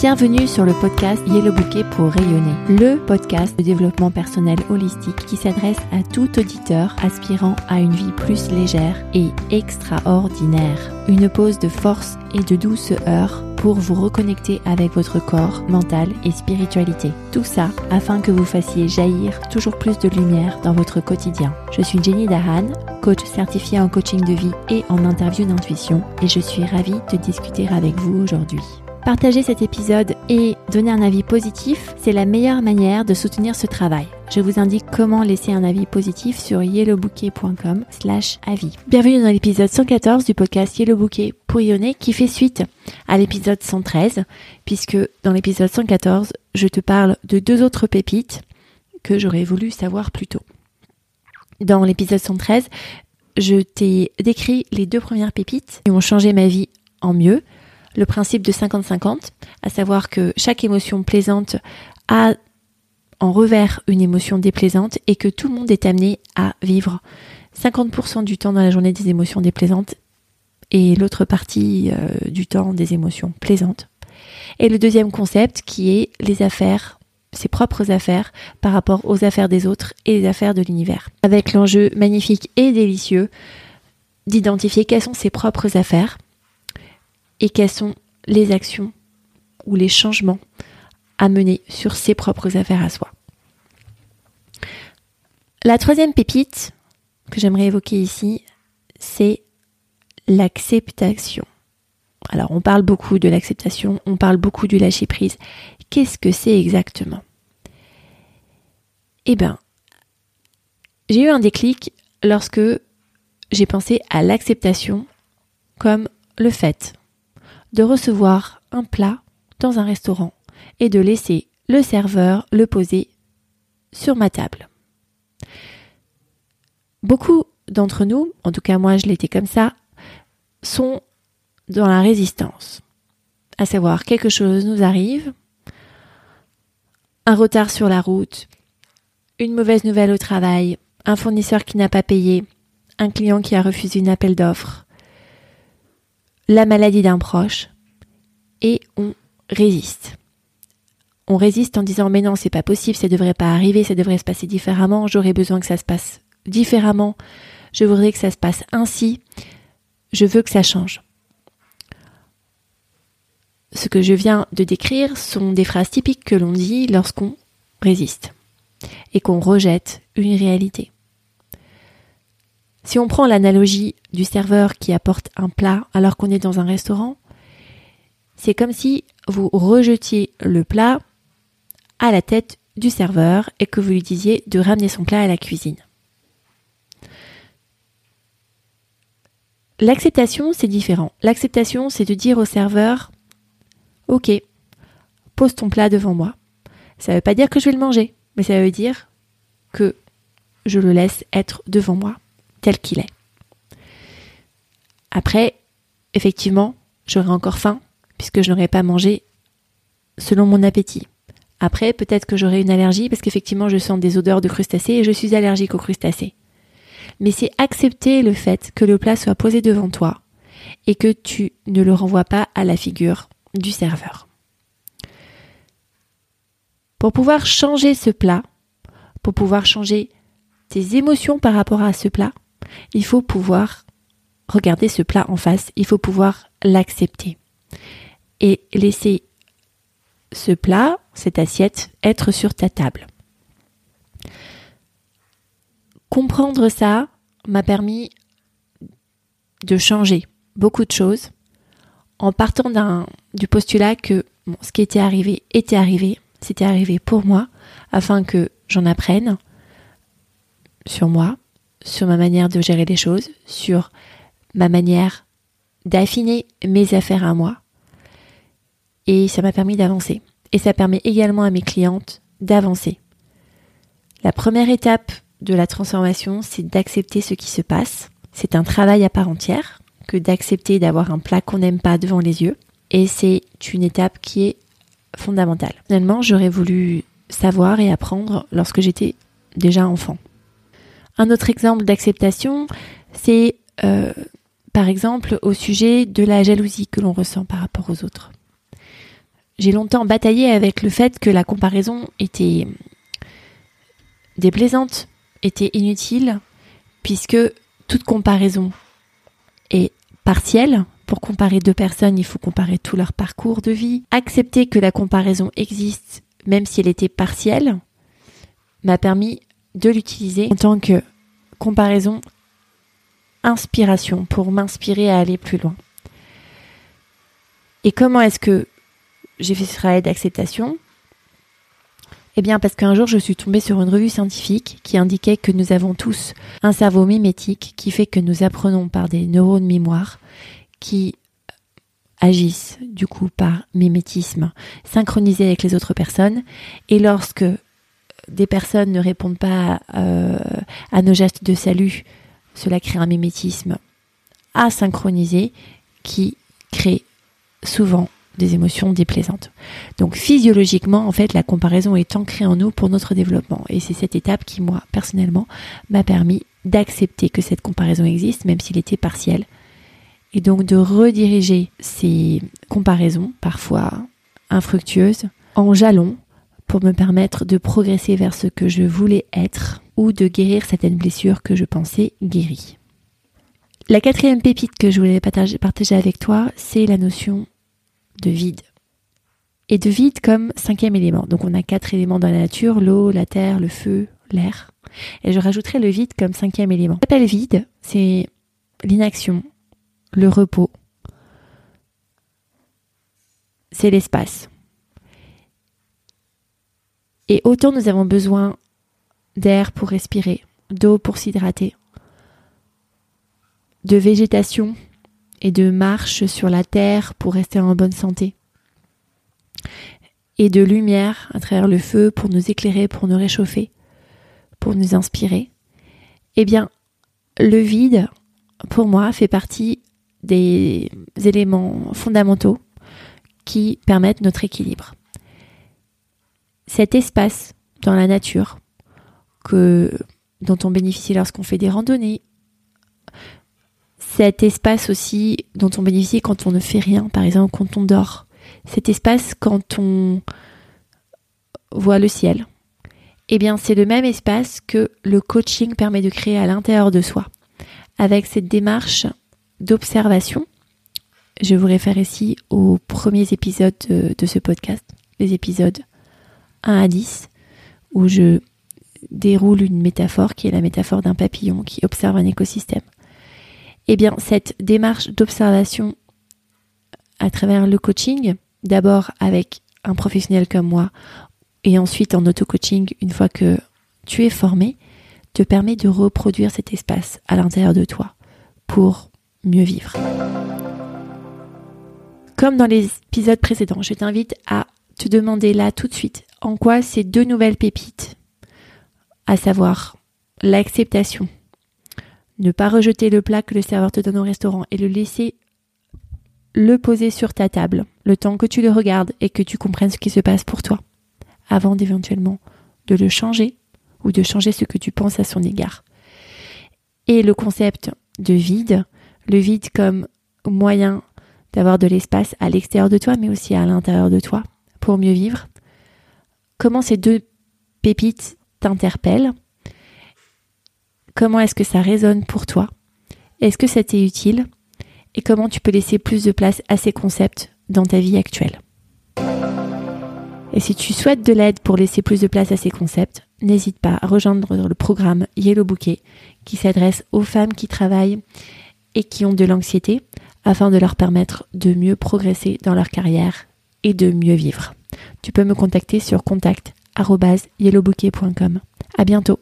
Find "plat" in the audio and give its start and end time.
118.84-119.22, 175.48-175.86, 180.64-180.98, 185.04-185.20, 195.70-195.88, 218.98-219.16, 228.10-228.42, 232.08-232.32, 235.02-235.24, 240.52-240.98, 281.18-281.40, 503.22-503.42